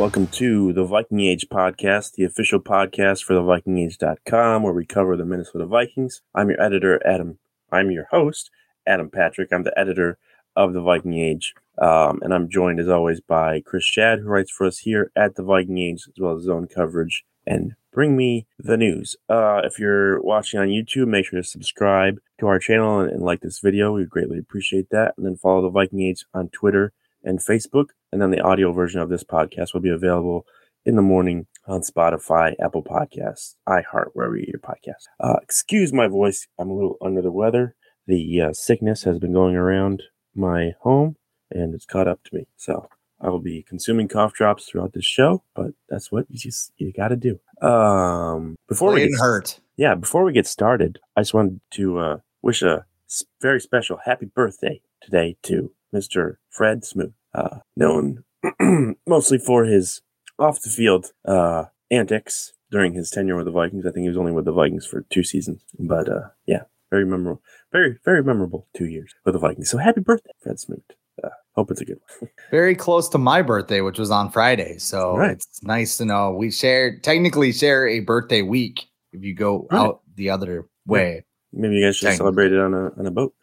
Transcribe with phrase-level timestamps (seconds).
[0.00, 5.14] Welcome to the Viking Age podcast, the official podcast for the vikingage.com where we cover
[5.14, 6.22] the Minnesota Vikings.
[6.34, 7.38] I'm your editor, Adam.
[7.70, 8.50] I'm your host,
[8.86, 9.52] Adam Patrick.
[9.52, 10.16] I'm the editor
[10.56, 11.52] of the Viking Age.
[11.76, 15.34] Um, and I'm joined as always by Chris Schad, who writes for us here at
[15.34, 19.16] the Viking Age, as well as zone coverage and bring me the news.
[19.28, 23.20] Uh, if you're watching on YouTube, make sure to subscribe to our channel and, and
[23.22, 23.92] like this video.
[23.92, 25.12] We greatly appreciate that.
[25.18, 27.86] And then follow the Viking Age on Twitter and Facebook.
[28.12, 30.46] And then the audio version of this podcast will be available
[30.84, 35.04] in the morning on Spotify, Apple Podcasts, iHeart, wherever you get your podcasts.
[35.20, 36.46] Uh, excuse my voice.
[36.58, 37.74] I'm a little under the weather.
[38.06, 40.02] The uh, sickness has been going around
[40.34, 41.16] my home
[41.50, 42.46] and it's caught up to me.
[42.56, 42.88] So
[43.20, 46.92] I will be consuming cough drops throughout this show, but that's what you just you
[46.92, 47.38] got to do.
[47.66, 49.60] Um, before we get, hurt.
[49.76, 52.86] yeah, before we get started, I just wanted to uh, wish a
[53.40, 56.36] very special happy birthday today to Mr.
[56.50, 58.24] Fred Smoot, uh, known
[59.06, 60.00] mostly for his
[60.38, 63.84] off the field uh, antics during his tenure with the Vikings.
[63.86, 67.04] I think he was only with the Vikings for two seasons, but uh, yeah, very
[67.04, 69.70] memorable, very very memorable two years with the Vikings.
[69.70, 70.82] So happy birthday, Fred Smoot.
[71.22, 72.30] Uh, hope it's a good one.
[72.50, 74.78] Very close to my birthday, which was on Friday.
[74.78, 75.32] So Right.
[75.32, 79.80] it's nice to know we share technically share a birthday week if you go Right.
[79.80, 81.26] out the other way.
[81.52, 83.34] Maybe you guys should celebrate it on a on a boat.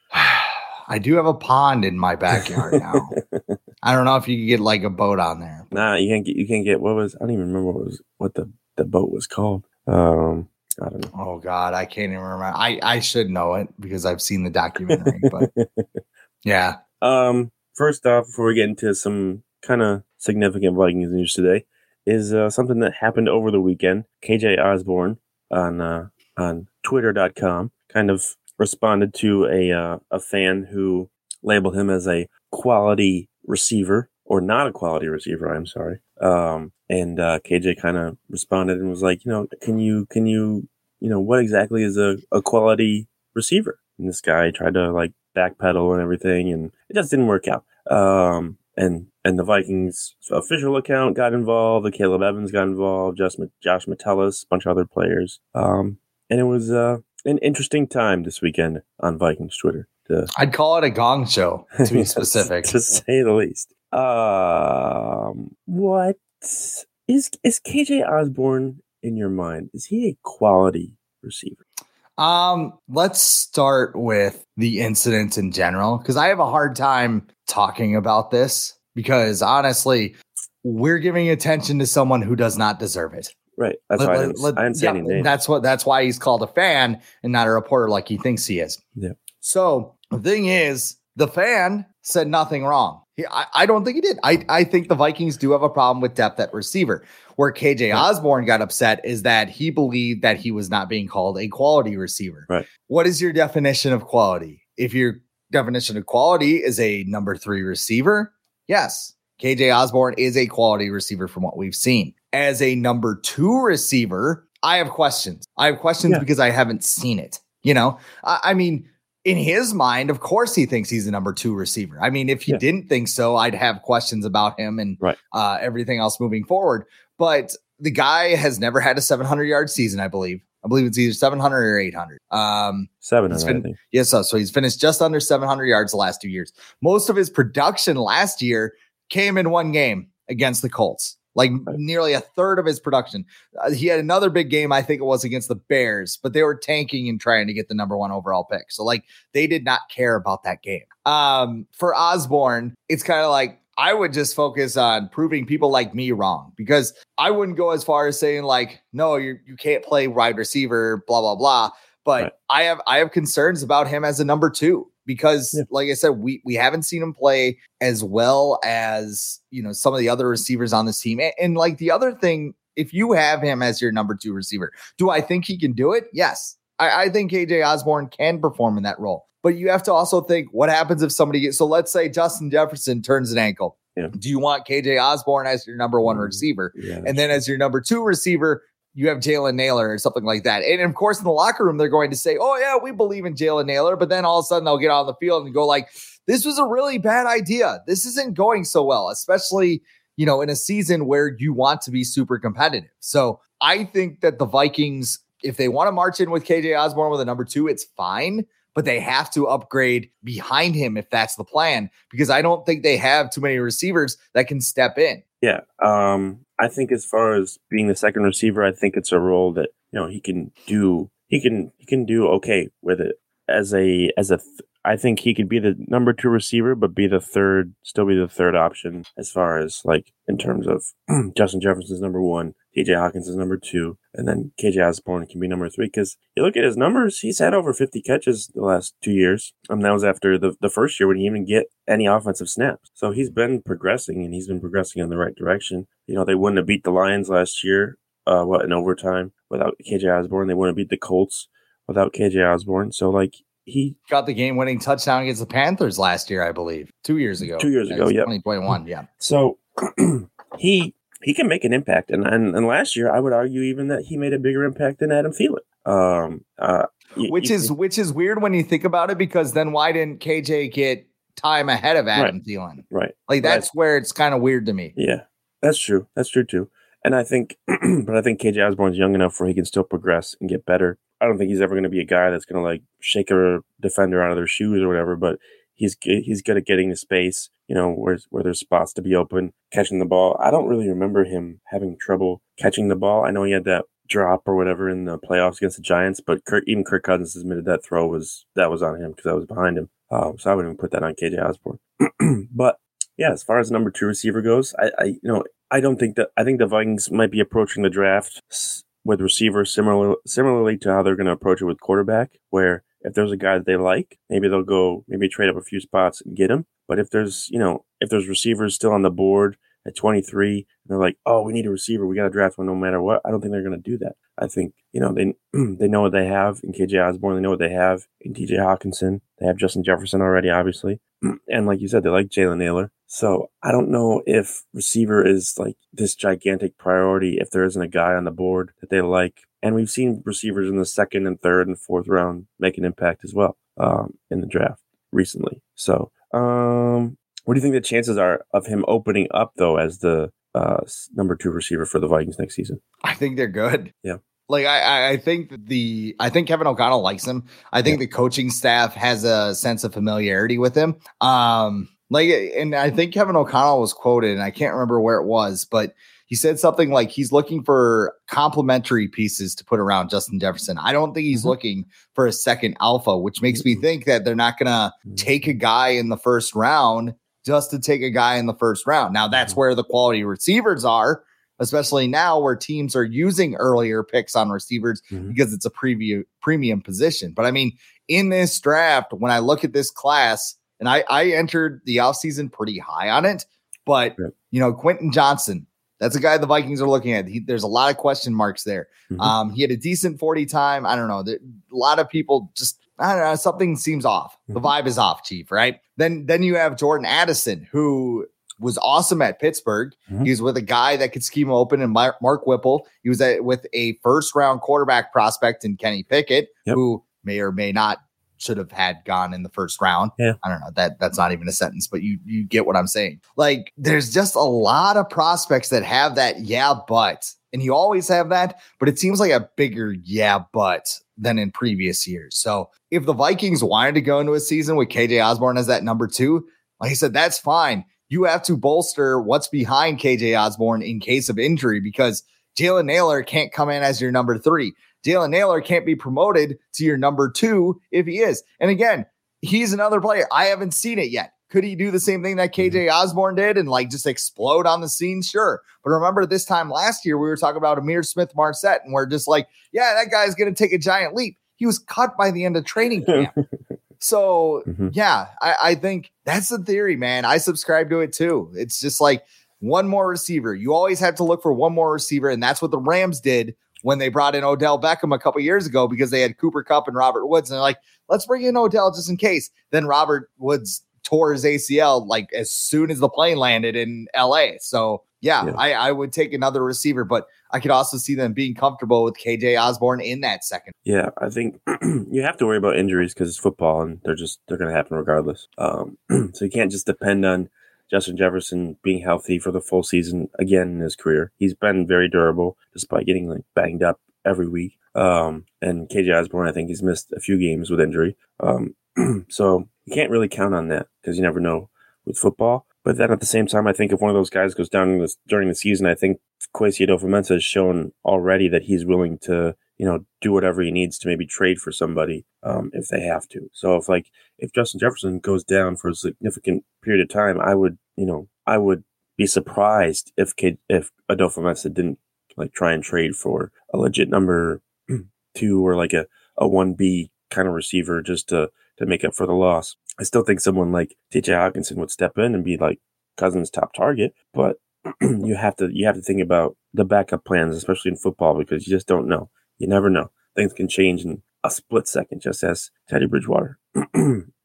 [0.87, 3.09] I do have a pond in my backyard now.
[3.83, 5.65] I don't know if you could get like a boat on there.
[5.71, 8.01] Nah, you can't get you can't get what was I don't even remember what was
[8.17, 9.65] what the the boat was called.
[9.87, 10.49] Um,
[10.81, 11.11] I don't know.
[11.19, 12.45] Oh God, I can't even remember.
[12.45, 15.21] I I should know it because I've seen the documentary.
[15.29, 15.51] but
[16.43, 21.65] yeah, Um, first off, before we get into some kind of significant Vikings news today,
[22.05, 24.05] is uh, something that happened over the weekend.
[24.23, 25.17] KJ Osborne
[25.51, 26.07] on uh,
[26.37, 31.09] on Twitter.com kind of responded to a uh, a fan who
[31.43, 35.53] labeled him as a quality receiver or not a quality receiver.
[35.53, 35.99] I'm sorry.
[36.21, 40.25] Um, and uh, KJ kind of responded and was like, you know, can you can
[40.25, 40.67] you
[40.99, 43.79] you know what exactly is a, a quality receiver?
[43.97, 47.63] And this guy tried to like backpedal and everything, and it just didn't work out.
[47.89, 51.85] Um, and and the Vikings official account got involved.
[51.85, 53.17] The Caleb Evans got involved.
[53.17, 55.39] Josh, Josh Metellus, a bunch of other players.
[55.55, 55.97] Um,
[56.29, 59.87] and it was uh, an interesting time this weekend on Vikings Twitter.
[60.07, 62.63] To, I'd call it a gong show to be specific.
[62.65, 63.73] to say the least.
[63.91, 66.17] Um, what
[67.07, 69.69] is is KJ Osborne in your mind?
[69.73, 71.65] Is he a quality receiver?
[72.17, 77.95] Um, let's start with the incident in general because I have a hard time talking
[77.95, 80.15] about this because honestly,
[80.63, 83.33] we're giving attention to someone who does not deserve it.
[83.57, 83.75] Right.
[83.89, 85.21] That's Let- why I didn't, let- I didn't say yeah, any.
[85.23, 88.45] That's what that's why he's called a fan and not a reporter like he thinks
[88.45, 88.81] he is.
[88.95, 89.13] Yeah.
[89.39, 93.01] So the thing is, the fan said nothing wrong.
[93.15, 94.19] He, I, I don't think he did.
[94.23, 97.03] I, I think the Vikings do have a problem with depth at receiver.
[97.37, 97.97] Where KJ Right.
[97.97, 101.97] Osborne got upset is that he believed that he was not being called a quality
[101.97, 102.45] receiver.
[102.49, 102.67] Right.
[102.87, 104.61] What is your definition of quality?
[104.77, 105.15] If your
[105.51, 108.33] definition of quality is a number three receiver,
[108.67, 112.13] yes, KJ Osborne is a quality receiver from what we've seen.
[112.33, 115.45] As a number two receiver, I have questions.
[115.57, 116.19] I have questions Yeah.
[116.19, 117.39] because I haven't seen it.
[117.63, 118.87] You know, I, I mean,
[119.25, 121.97] in his mind, of course, he thinks he's a number two receiver.
[122.01, 122.57] I mean, if he Yeah.
[122.59, 125.17] didn't think so, I'd have questions about him and Right.
[125.33, 126.85] uh, everything else moving forward.
[127.17, 130.41] But the guy has never had a 700 yard season, I believe.
[130.65, 132.17] I believe it's either 700 or 800.
[132.31, 133.73] Um, Seven He's hundred, I.
[133.91, 136.51] Yes, so, so he's finished just under 700 yards the last two years.
[136.81, 138.73] Most of his production last year
[139.09, 141.77] came in one game against the Colts, like Right.
[141.79, 143.23] nearly a third of his production.
[143.63, 146.43] Uh, he had another big game, I think it was against the Bears, but they
[146.43, 148.69] were tanking and trying to get the number one overall pick.
[148.71, 150.83] So, like, they did not care about that game.
[151.05, 155.93] Um, for Osborne, it's kind of like, I would just focus on proving people like
[155.93, 159.83] me wrong because I wouldn't go as far as saying like, no, you you can't
[159.85, 161.69] play wide receiver, blah blah blah.
[162.03, 162.33] But Right.
[162.49, 165.63] I have I have concerns about him as a number two because, Yeah.
[165.71, 169.93] like I said, we we haven't seen him play as well as you know some
[169.93, 171.19] of the other receivers on this team.
[171.19, 174.71] And, and like the other thing if you have him as your number two receiver,
[174.99, 176.05] do I think he can do it?
[176.13, 176.55] Yes.
[176.77, 179.25] I, I think KJ Osborne can perform in that role.
[179.41, 182.51] But you have to also think what happens if somebody gets so let's say Justin
[182.51, 183.77] Jefferson turns an ankle.
[183.95, 184.09] Yeah.
[184.19, 186.71] Do you want KJ Osborne as your number one Mm, receiver?
[186.75, 187.01] Yeah.
[187.03, 188.61] And then as your number two receiver,
[188.97, 190.63] you have Jalen Nailor or something like that.
[190.63, 193.25] And of course, in the locker room, they're going to say, Oh, yeah, we believe
[193.25, 193.95] in Jalen Nailor.
[193.95, 195.89] But then all of a sudden they'll get on the field and go like,
[196.25, 197.83] this was a really bad idea.
[197.85, 199.83] This isn't going so well, especially,
[200.15, 202.89] you know, in a season where you want to be super competitive.
[202.99, 207.11] So I think that the Vikings, if they want to march in with KJ Osborne
[207.11, 211.35] with a number two, it's fine, but they have to upgrade behind him if that's
[211.35, 215.21] the plan, because I don't think they have too many receivers that can step in.
[215.41, 215.59] Yeah.
[215.83, 219.53] Um, I think as far as being the second receiver, I think it's a role
[219.53, 223.15] that, you know, he can do he can he can do okay with it.
[223.47, 224.39] As a as a
[224.87, 228.15] I think he could be the number two receiver, but be the third, still be
[228.15, 230.85] the third option as far as like in terms of
[231.35, 235.47] Justin Jefferson's number one, TJ Hockenson is number two, and then KJ Osborne can be
[235.47, 235.87] number three.
[235.87, 239.53] Because you look at his numbers, he's had over 50 catches the last two years.
[239.69, 242.89] Um, that was after the, the first year when he even get any offensive snaps.
[242.93, 245.87] So he's been progressing and he's been progressing in the right direction.
[246.05, 249.75] You know, they wouldn't have beat the Lions last year, uh, what, in overtime without
[249.85, 250.47] KJ Osborne.
[250.47, 251.49] They wouldn't have beat the Colts
[251.89, 252.93] without KJ Osborne.
[252.93, 253.35] So like
[253.67, 257.41] he Got the game winning touchdown against the Panthers last year, I believe, two years
[257.41, 257.57] ago.
[257.57, 258.25] Two years ago, was yep.
[258.25, 258.87] 2021.
[258.87, 259.05] Yeah.
[259.19, 259.57] So
[260.57, 263.89] he he can make an impact, and, and and last year I would argue even
[263.89, 265.59] that he made a bigger impact than Adam Thielen.
[265.85, 266.85] Um, uh,
[267.17, 269.91] y- which y- is which is weird when you think about it because then why
[269.91, 271.05] didn't KJ get
[271.35, 272.85] time ahead of Adam Thielen?
[272.89, 273.13] right.
[273.27, 274.93] Like that's where it's kind of weird to me.
[274.95, 275.23] Yeah,
[275.61, 276.07] that's true.
[276.15, 276.69] That's true too.
[277.03, 280.35] And I think, but I think KJ Osborne's young enough where he can still progress
[280.39, 280.97] and get better.
[281.19, 283.31] I don't think he's ever going to be a guy that's going to like shake
[283.31, 285.15] a defender out of their shoes or whatever.
[285.15, 285.39] But
[285.73, 287.49] he's he's good at getting to space.
[287.67, 290.37] You know, where where there's spots to be open, catching the ball.
[290.39, 293.25] I don't really remember him having trouble catching the ball.
[293.25, 296.45] I know he had that drop or whatever in the playoffs against the Giants, but
[296.45, 299.45] Kirk, even Kirk Cousins admitted that throw was that was on him because I was
[299.45, 299.89] behind him.
[300.09, 301.79] Um, so I wouldn't even put that on KJ Osborne.
[302.51, 302.77] but
[303.17, 305.97] yeah, as far as the number two receiver goes, I, I you know I don't
[305.97, 308.41] think that I think the Vikings might be approaching the draft
[309.07, 313.13] with receivers similar similarly to how they're going to approach it with quarterback, where if
[313.13, 316.21] there's a guy that they like, maybe they'll go maybe trade up a few spots
[316.21, 316.65] and get him.
[316.89, 319.55] But if there's you know if there's receivers still on the board
[319.85, 322.67] at 23, and they're like, oh, we need a receiver, we got to draft one
[322.67, 323.21] no matter what.
[323.23, 324.15] I don't think they're going to do that.
[324.37, 327.51] I think you know they they know what they have in KJ Osborne, they know
[327.51, 330.99] what they have in TJ Hockenson, they have Justin Jefferson already, obviously,
[331.47, 332.91] and like you said, they like Jalen Nailor.
[333.07, 337.87] So I don't know if receiver is like this gigantic priority if there isn't a
[337.87, 339.41] guy on the board that they like.
[339.63, 343.23] And we've seen receivers in the second and third and fourth round make an impact
[343.23, 344.81] as well um, in the draft
[345.11, 345.61] recently.
[345.75, 349.99] So um, what do you think the chances are of him opening up though as
[349.99, 350.81] the uh,
[351.15, 352.81] number two receiver for the Vikings next season?
[353.03, 353.93] I think they're good.
[354.03, 354.17] Yeah.
[354.49, 357.45] Like I, I- I think the I think Kevin O'Connell likes him.
[357.71, 360.95] I think the coaching staff has a sense of familiarity with him.
[361.21, 365.25] Um, like, and I think Kevin O'Connell was quoted, and I can't remember where it
[365.25, 365.93] was, but
[366.27, 370.77] he said something like he's looking for complementary pieces to put around Justin Jefferson.
[370.77, 371.45] I don't think he's Mhm.
[371.45, 375.53] looking for a second alpha, which makes me think that they're not gonna take a
[375.53, 377.13] guy in the first round
[377.45, 379.13] just to take a guy in the first round.
[379.13, 379.57] Now that's Mhm.
[379.57, 381.23] where the quality receivers are,
[381.59, 385.29] especially now where teams are using earlier picks on receivers Mhm.
[385.29, 387.31] because it's a preview premium position.
[387.33, 387.71] But I mean,
[388.09, 392.51] in this draft, when I look at this class, and I, I entered the offseason
[392.51, 393.45] pretty high on it,
[393.85, 394.33] but Yep.
[394.51, 395.65] you know, Quentin Johnston,
[395.99, 397.27] that's a guy the Vikings are looking at.
[397.27, 398.87] He, there's a lot of question marks there.
[399.11, 399.19] Mhm.
[399.19, 400.85] Um, he had a decent 40 time.
[400.85, 401.23] I don't know.
[401.23, 404.35] There, a lot of people just I don't know, something seems off.
[404.47, 404.63] The Mhm.
[404.63, 405.79] vibe is off, Chief, right?
[405.97, 408.25] Then then you have Jordan Addison, who
[408.59, 409.93] was awesome at Pittsburgh.
[410.11, 410.23] Mhm.
[410.23, 412.87] He was with a guy that could scheme open and Mark, Mark Whipple.
[413.03, 416.73] He was at, with a first round quarterback prospect in Kenny Pickett, Yep.
[416.73, 417.99] who may or may not
[418.37, 420.11] should have had gone in the first round.
[420.17, 420.33] Yeah.
[420.43, 420.71] I don't know.
[420.75, 423.21] That that's not even a sentence, but you you get what I'm saying.
[423.35, 428.07] Like there's just a lot of prospects that have that yeah, but and you always
[428.07, 432.37] have that, but it seems like a bigger yeah, but than in previous years.
[432.37, 435.83] So if the Vikings wanted to go into a season with KJ Osborne as that
[435.83, 436.45] number two,
[436.79, 437.85] like I said, that's fine.
[438.09, 442.23] You have to bolster what's behind KJ Osborne in case of injury because
[442.57, 444.73] Jalen Nailor can't come in as your number three.
[445.07, 448.43] Jalen Nailor can't be promoted to your number two if he is.
[448.59, 449.05] And again,
[449.41, 450.27] he's another player.
[450.31, 451.33] I haven't seen it yet.
[451.49, 454.81] Could he do the same thing that KJ Osborne did and like just explode on
[454.81, 455.21] the scene?
[455.21, 455.61] Sure.
[455.83, 459.29] But remember this time last year, we were talking about Ihmir Smith-Marsette, and we're just
[459.29, 461.37] like, yeah, that guy's going to take a giant leap.
[461.55, 463.33] He was cut by the end of training camp.
[463.99, 464.89] so, Mhm.
[464.93, 467.23] yeah, I, I think that's the theory, man.
[467.25, 468.51] I subscribe to it too.
[468.55, 469.23] It's just like,
[469.59, 470.53] one more receiver.
[470.53, 473.55] You always have to look for one more receiver, and that's what the Rams did
[473.81, 476.87] when they brought in Odell Beckham a couple years ago because they had Cooper Kupp
[476.87, 477.79] and Robert Woods, and they're like,
[478.09, 479.49] let's bring in Odell just in case.
[479.71, 484.51] Then Robert Woods tore his ACL like as soon as the plane landed in LA.
[484.59, 485.53] So yeah, yeah.
[485.57, 489.17] I, I would take another receiver, but I could also see them being comfortable with
[489.17, 490.73] KJ Osborne in that second.
[490.83, 494.39] Yeah, I think you have to worry about injuries because it's football and they're just
[494.47, 495.47] they're going to happen regardless.
[495.57, 495.97] Um,
[496.33, 497.49] so you can't just depend on
[497.89, 501.31] Justin Jefferson being healthy for the full season again in his career.
[501.37, 504.77] He's been very durable despite getting like banged up every week.
[504.93, 508.17] Um, and KJ Osborne, I think he's missed a few games with injury.
[508.39, 508.75] Um,
[509.29, 511.69] so you can't really count on that because you never know
[512.05, 512.65] with football.
[512.83, 514.97] But then at the same time, I think if one of those guys goes down
[514.99, 516.19] this, during the season, I think
[516.55, 520.97] Kwesi Adofo-Mensah has shown already that he's willing to, you know, do whatever he needs
[520.99, 523.49] to maybe trade for somebody um, if they have to.
[523.53, 527.55] So if like if Justin Jefferson goes down for a significant period of time, I
[527.55, 528.83] would, you know, I would
[529.17, 531.99] be surprised if K- if Adofo-Mensah didn't
[532.37, 534.61] like try and trade for a legit number
[535.35, 536.07] two or like a
[536.37, 539.75] a one B kind of receiver just to to make up for the loss.
[539.99, 542.79] I still think someone like TJ Hockenson would step in and be like
[543.17, 544.57] Cousins' top target, but
[545.01, 548.67] you have to you have to think about the backup plans, especially in football, because
[548.67, 549.29] you just don't know.
[549.57, 550.11] You never know.
[550.35, 553.57] Things can change in a split second, just as Teddy Bridgewater.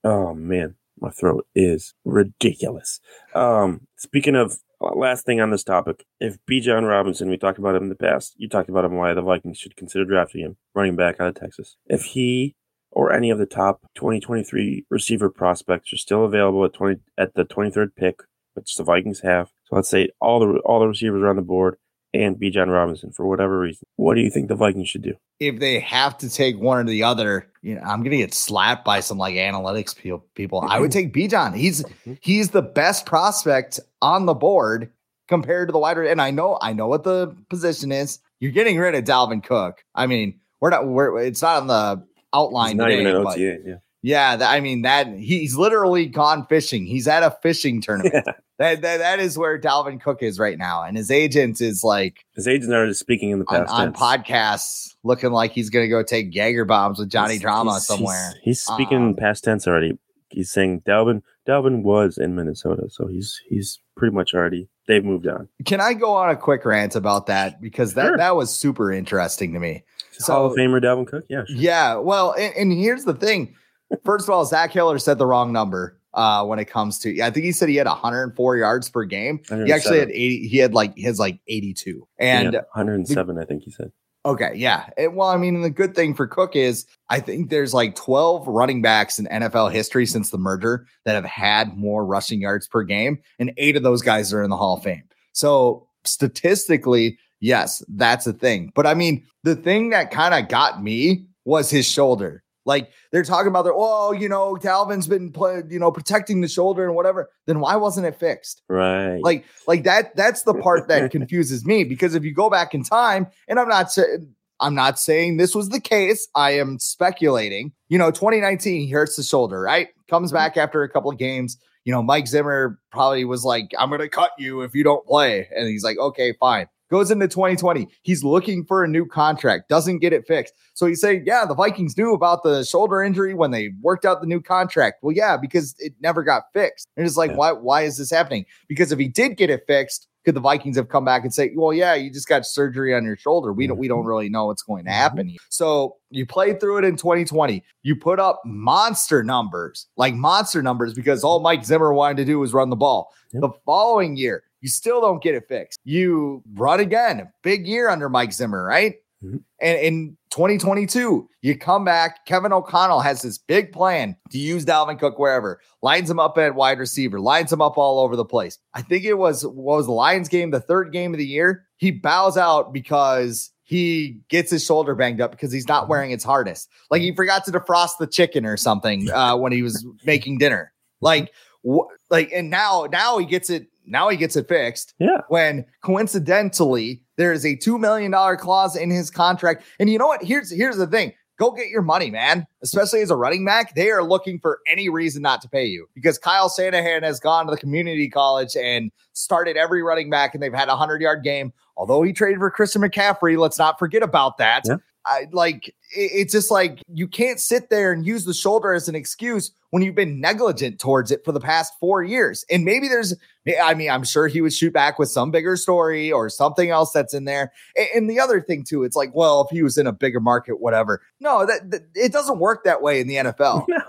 [0.05, 3.01] oh man, my throat is ridiculous.
[3.35, 7.75] Um, speaking of uh, last thing on this topic, if Bijan Robinson, we talked about
[7.75, 10.57] him in the past, you talked about him why the Vikings should consider drafting him,
[10.75, 11.77] running back out of Texas.
[11.87, 12.57] If he
[12.93, 17.45] or any of the top 2023 receiver prospects are still available at 20 at the
[17.45, 18.21] 23rd pick,
[18.55, 19.49] which the Vikings have.
[19.65, 21.77] So let's say all the all the receivers are on the board
[22.15, 23.87] and Bijan Robinson for whatever reason.
[23.97, 25.15] What do you think the Vikings should do?
[25.41, 28.85] If they have to take one or the other, you know, I'm gonna get slapped
[28.85, 29.97] by some like analytics
[30.35, 30.65] people.
[30.69, 31.57] I would take Bijan.
[31.57, 32.15] He's mm-hmm.
[32.21, 34.93] he's the best prospect on the board
[35.29, 36.03] compared to the wider.
[36.03, 38.19] And I know I know what the position is.
[38.41, 39.85] You're getting rid of Dalvin Cook.
[39.95, 40.87] I mean, we're not.
[40.87, 42.77] We're it's not on the outline.
[42.77, 43.59] not today, even an OTA.
[43.65, 43.75] yeah.
[44.03, 46.87] Yeah, I mean that he's literally gone fishing.
[46.87, 48.25] He's at a fishing tournament.
[48.27, 48.33] Yeah.
[48.59, 52.25] That, that that is where Dalvin Cook is right now, and his agent is like
[52.35, 55.89] his agent are speaking in the past on, on podcasts, looking like he's going to
[55.89, 58.33] go take Jaeger bombs with Johnny he's, Drama he's, somewhere.
[58.43, 59.99] He's, he's speaking um, in past tense already.
[60.29, 65.27] He's saying Dalvin Dalvin was in Minnesota, so he's he's pretty much already they've moved
[65.27, 65.49] on.
[65.65, 68.17] Can I go on a quick rant about that because that sure.
[68.17, 69.85] that was super interesting to me.
[70.13, 71.57] So, Hall of Famer Dalvin Cook, yeah, sure.
[71.57, 71.95] yeah.
[71.97, 73.57] Well, and, and here's the thing
[74.05, 77.21] First of all, Zach Hiller said the wrong number uh, when it comes to.
[77.23, 79.41] I think he said he had 104 yards per game.
[79.49, 80.49] He actually had 80.
[80.49, 83.35] He had like his like 82 and 107.
[83.35, 83.93] The, I think he said.
[84.25, 84.89] Okay, yeah.
[85.11, 88.81] Well, I mean, the good thing for Cook is I think there's like 12 running
[88.81, 93.19] backs in NFL history since the merger that have had more rushing yards per game,
[93.41, 95.03] and eight of those guys are in the Hall of Fame.
[95.33, 98.71] So statistically, yes, that's a thing.
[98.77, 102.45] But I mean, the thing that kind of got me was his shoulder.
[102.65, 106.49] Like they're talking about their, oh, you know, Dalvin's been play, you know, protecting the
[106.49, 107.31] shoulder and whatever.
[107.47, 108.63] Then why wasn't it fixed?
[108.69, 109.19] Right.
[109.19, 110.15] Like, like that.
[110.17, 113.69] That's the part that confuses me because if you go back in time, and I'm
[113.69, 116.29] not saying I'm not saying this was the case.
[116.37, 117.73] I am speculating.
[117.89, 119.89] You know, 2019, he hurts the shoulder, right?
[120.09, 120.37] Comes mm-hmm.
[120.37, 121.59] back after a couple of games.
[121.85, 125.05] You know, Mike Zimmer probably was like, I'm going to cut you if you don't
[125.05, 125.49] play.
[125.55, 127.89] And he's like, okay, fine goes into 2020.
[128.03, 130.53] He's looking for a new contract, doesn't get it fixed.
[130.75, 134.21] So he's saying, yeah, the Vikings knew about the shoulder injury when they worked out
[134.21, 134.99] the new contract.
[135.03, 136.87] Well, yeah, because it never got fixed.
[136.99, 137.37] And it's like, yeah.
[137.37, 138.45] why, why is this happening?
[138.69, 141.51] Because if he did get it fixed, could the Vikings have come back and say,
[141.57, 143.53] "Well, yeah, you just got surgery on your shoulder.
[143.53, 144.09] We don't we don't mm-hmm.
[144.09, 144.97] really know what's going to mm-hmm.
[144.97, 147.61] happen." So you played through it in 2020.
[147.83, 152.39] You put up monster numbers, like monster numbers, because all Mike Zimmer wanted to do
[152.39, 153.13] was run the ball.
[153.33, 153.41] Yep.
[153.41, 155.79] The following year, you still don't get it fixed.
[155.85, 158.95] You run again, big year under Mike Zimmer, right?
[159.23, 159.37] Mm-hmm.
[159.61, 162.25] And in 2022, you come back.
[162.27, 166.55] Kevin O'Connell has this big plan to use Dalvin Cook wherever, lines him up at
[166.55, 168.59] wide receiver, lines him up all over the place.
[168.75, 171.67] I think it was what was the Lions game, the third game of the year.
[171.77, 176.25] He bows out because he gets his shoulder banged up because he's not wearing his
[176.25, 176.69] harness.
[176.91, 180.73] Like he forgot to defrost the chicken or something uh, when he was making dinner.
[181.01, 181.33] Like,
[181.67, 184.95] wh- like, and now now he gets it now he gets it fixed.
[184.99, 185.21] Yeah.
[185.29, 190.07] When coincidentally there is a two million dollar clause in his contract, and you know
[190.07, 190.23] what?
[190.23, 191.13] Here's here's the thing.
[191.39, 192.47] Go get your money, man.
[192.63, 195.87] Especially as a running back, they are looking for any reason not to pay you
[195.95, 200.43] because Kyle Shanahan has gone to the community college and started every running back, and
[200.43, 201.53] they've had a hundred yard game.
[201.77, 204.63] Although he traded for Christian McCaffrey, let's not forget about that.
[204.67, 204.77] Yeah.
[205.05, 208.95] I like it's just like you can't sit there and use the shoulder as an
[208.95, 212.45] excuse when you've been negligent towards it for the past four years.
[212.51, 213.15] And maybe there's,
[213.63, 216.93] I mean, I'm sure he would shoot back with some bigger story or something else
[216.93, 217.53] that's in there.
[217.95, 220.61] And, the other thing too, it's like, well, if he was in a bigger market,
[220.61, 221.01] whatever.
[221.21, 223.67] No, that, that it doesn't work that way in the NFL.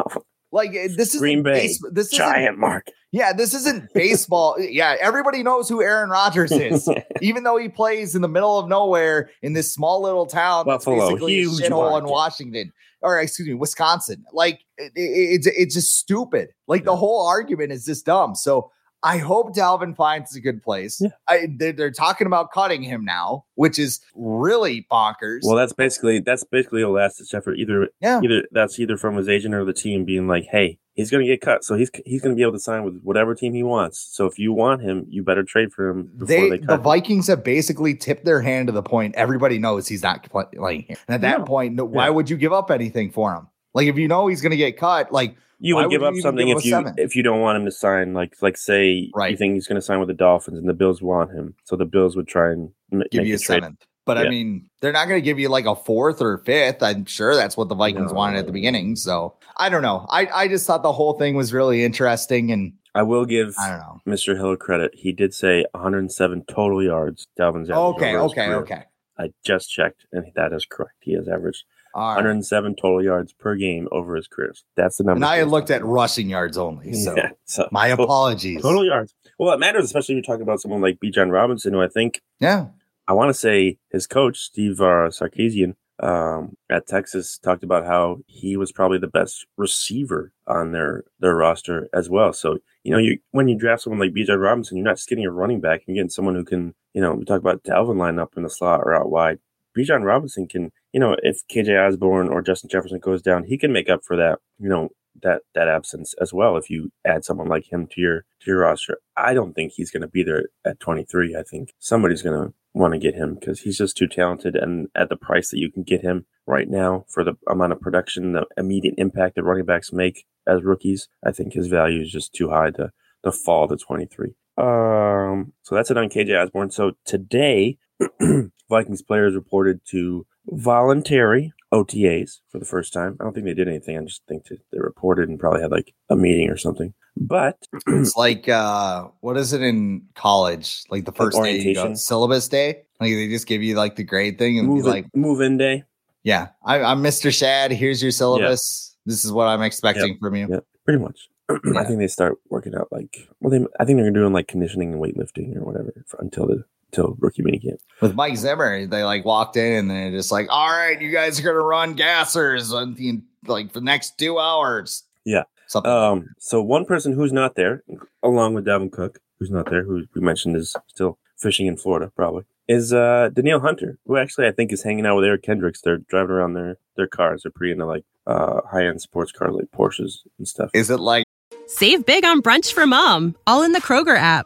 [0.54, 2.88] Like eh, this is Green Bay, base, this is giant mark.
[3.12, 4.56] yeah, this isn't baseball.
[4.60, 6.88] yeah, everybody knows who Aaron Rodgers is,
[7.22, 10.86] even though he plays in the middle of nowhere in this small little town that's
[10.86, 12.06] Buffalo, a huge shithole in.
[12.06, 14.24] Washington, or excuse me, Wisconsin.
[14.32, 15.02] Like it, it-
[15.36, 16.50] it's it's just stupid.
[16.68, 18.36] Like the whole argument is just dumb.
[18.36, 18.72] So
[19.04, 21.02] I hope Dalvin finds a good place.
[21.02, 21.10] Yeah.
[21.28, 25.40] I, they're, they're talking about cutting him now, which is really bonkers.
[25.44, 27.56] Well, that's basically that's basically a last ditch effort.
[27.58, 31.12] Either yeah, either that's either from his agent or the team being like, "Hey, he's
[31.12, 33.36] going to get cut, so he's he's going to be able to sign with whatever
[33.36, 34.00] team he wants.
[34.00, 36.76] So if you want him, you better trade for him before they, they, the cut
[36.76, 40.46] him." Vikings have basically tipped their hand to the point everybody knows he's not pl-
[40.56, 40.98] playing here.
[41.10, 41.46] And at that No.
[41.46, 42.12] point, no, why Yeah.
[42.12, 43.48] would you give up anything for him?
[43.74, 46.14] Like if you know he's going to get cut, like You would give would up
[46.14, 46.94] even something give if you seven?
[46.98, 48.14] if you don't want him to sign.
[48.14, 51.02] Like like say you think he's going to sign with the Dolphins and the Bills
[51.02, 53.62] want him, so the Bills would try and m- give you a a trade.
[53.64, 53.86] seventh.
[54.06, 56.84] But I mean, they're not going to give you like a fourth or fifth.
[56.84, 58.18] I'm sure that's what the Vikings No.
[58.18, 58.98] wanted at the beginning.
[58.98, 60.06] So I don't know.
[60.10, 63.70] I, I just thought the whole thing was really interesting, and I will give I
[63.70, 64.02] don't know.
[64.06, 64.36] Mr.
[64.36, 64.92] Hill credit.
[64.94, 67.28] He did say 107 total yards.
[67.40, 68.56] Dalvin's average Okay, okay, career.
[68.58, 68.84] okay.
[69.18, 70.96] I just checked, and that is correct.
[71.00, 71.64] He has averaged
[71.96, 72.16] right.
[72.16, 74.54] 107 total yards per game over his career.
[74.76, 75.18] That's the number.
[75.18, 76.94] And I had looked at rushing yards only.
[76.94, 77.16] So.
[77.18, 78.62] Yeah, so my apologies.
[78.62, 79.14] Total yards.
[79.40, 82.22] Well, it matters, especially if you're talking about someone like Bijan Robinson, who I think
[82.40, 82.68] Yeah.
[83.08, 88.20] I want to say his coach Steve uh, Sarkisian um, at Texas talked about how
[88.28, 92.34] he was probably the best receiver on their their roster as well.
[92.34, 95.26] So you know, you when you draft someone like Bijan Robinson, you're not just getting
[95.26, 95.82] a running back.
[95.86, 98.50] You're getting someone who can, you know, we talk about Dalvin line up in the
[98.50, 99.40] slot or out wide.
[99.78, 103.72] Bijan Robinson can, you know, if KJ Osborne or Justin Jefferson goes down, he can
[103.72, 104.90] make up for that, you know,
[105.22, 106.58] that that absence as well.
[106.58, 109.92] If you add someone like him to your to your roster, I don't think he's
[109.92, 111.36] going to be there at 23.
[111.36, 114.88] I think somebody's going to want to get him because he's just too talented, and
[114.96, 118.34] at the price that you can get him right now for the amount of production,
[118.34, 122.34] the immediate impact that running backs make as rookies, I think his value is just
[122.34, 122.92] too high to
[123.24, 124.34] to fall to 23.
[124.58, 126.72] Um, so that's it on KJ Osborne.
[126.72, 127.78] So today,
[128.70, 133.18] Vikings players reported to voluntary OTAs for the first time.
[133.20, 133.98] I don't think they did anything.
[133.98, 136.94] I just think they reported and probably had like a meeting or something.
[137.18, 140.84] But It's like uh what is it in college?
[140.90, 142.84] Like the first day you go, syllabus day?
[143.00, 145.42] Like they just give you like the grade thing and be move like, in, move
[145.42, 145.84] in day,
[146.24, 147.30] Yeah, I, I'm Mr.
[147.32, 147.72] Schad.
[147.72, 148.96] Here's your syllabus.
[149.06, 150.48] This is what I'm expecting from you.
[150.50, 150.60] Yeah.
[150.86, 151.28] pretty much.
[151.50, 154.94] I think they start working out like well, they I think they're doing like conditioning
[154.94, 157.78] and weightlifting or whatever for, until the until rookie minicamp.
[158.02, 161.40] With Mike Zimmer, they like walked in and they're just like, "All right, you guys
[161.40, 165.44] are gonna run gassers on the like for the next two hours." Yeah.
[165.68, 165.92] something.
[165.92, 167.84] Um, so one person who's not there,
[168.22, 172.12] along with Dalvin Cook, who's not there, who we mentioned is still fishing in Florida,
[172.16, 175.82] probably, is uh Danielle Hunter, who actually I think is hanging out with Eric Kendricks.
[175.82, 177.44] They're driving around their their cars.
[177.44, 180.70] They're pretty into like uh high end sports cars like Porsches and stuff.
[180.74, 181.26] is it like
[181.66, 184.46] Save big on brunch for mom, all in the Kroger app.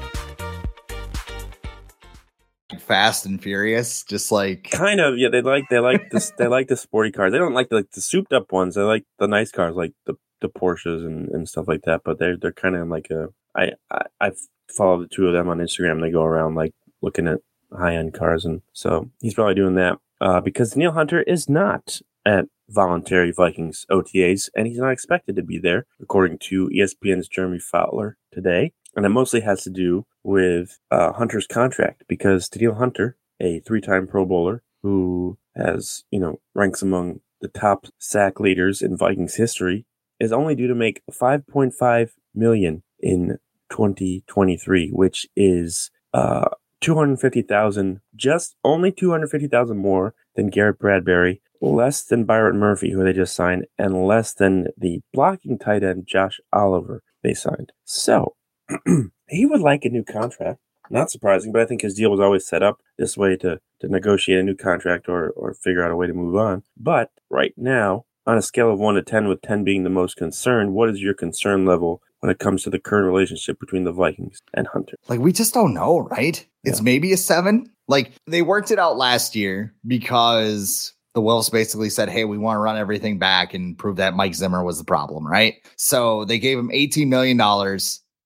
[2.79, 4.03] Fast and Furious?
[4.03, 5.29] Just like kind of, yeah.
[5.29, 7.31] They like they like this they like the sporty cars.
[7.31, 8.75] They don't like the, like the souped up ones.
[8.75, 12.01] They like the nice cars, like the the Porsches and, and stuff like that.
[12.03, 14.31] But they're they're kind of like a I I I
[14.69, 16.01] follow the two of them on Instagram.
[16.01, 17.39] They go around like looking at
[17.71, 21.99] high end cars, and so he's probably doing that uh, because Danielle Hunter is not
[22.25, 27.59] at voluntary Vikings OTAs, and he's not expected to be there, according to ESPN's Jeremy
[27.59, 28.71] Fowler today.
[28.95, 34.07] And it mostly has to do with uh, Hunter's contract because Danielle Hunter, a three-time
[34.07, 39.85] Pro Bowler who has, you know, ranks among the top sack leaders in Vikings history,
[40.19, 43.37] is only due to make 5.5 million in
[43.69, 46.49] 2023, which is uh
[46.81, 53.35] 250,000, just only 250,000 more than Garrett Bradbury, less than Byron Murphy, who they just
[53.35, 57.71] signed, and less than the blocking tight end Josh Oliver they signed.
[57.85, 58.35] So
[59.29, 60.59] he would like a new contract.
[60.89, 63.87] Not surprising, but I think his deal was always set up this way to, to
[63.87, 66.63] negotiate a new contract or, or figure out a way to move on.
[66.75, 70.17] But right now, on a scale of one to 10, with 10 being the most
[70.17, 73.93] concerned, what is your concern level when it comes to the current relationship between the
[73.93, 74.97] Vikings and Hunter?
[75.07, 76.45] Like, we just don't know, right?
[76.65, 76.83] It's Yeah.
[76.83, 77.71] maybe a seven.
[77.87, 82.55] Like, they worked it out last year because the Wilfs basically said, Hey, we want
[82.57, 85.55] to run everything back and prove that Mike Zimmer was the problem, right?
[85.77, 87.37] So they gave him $18 million.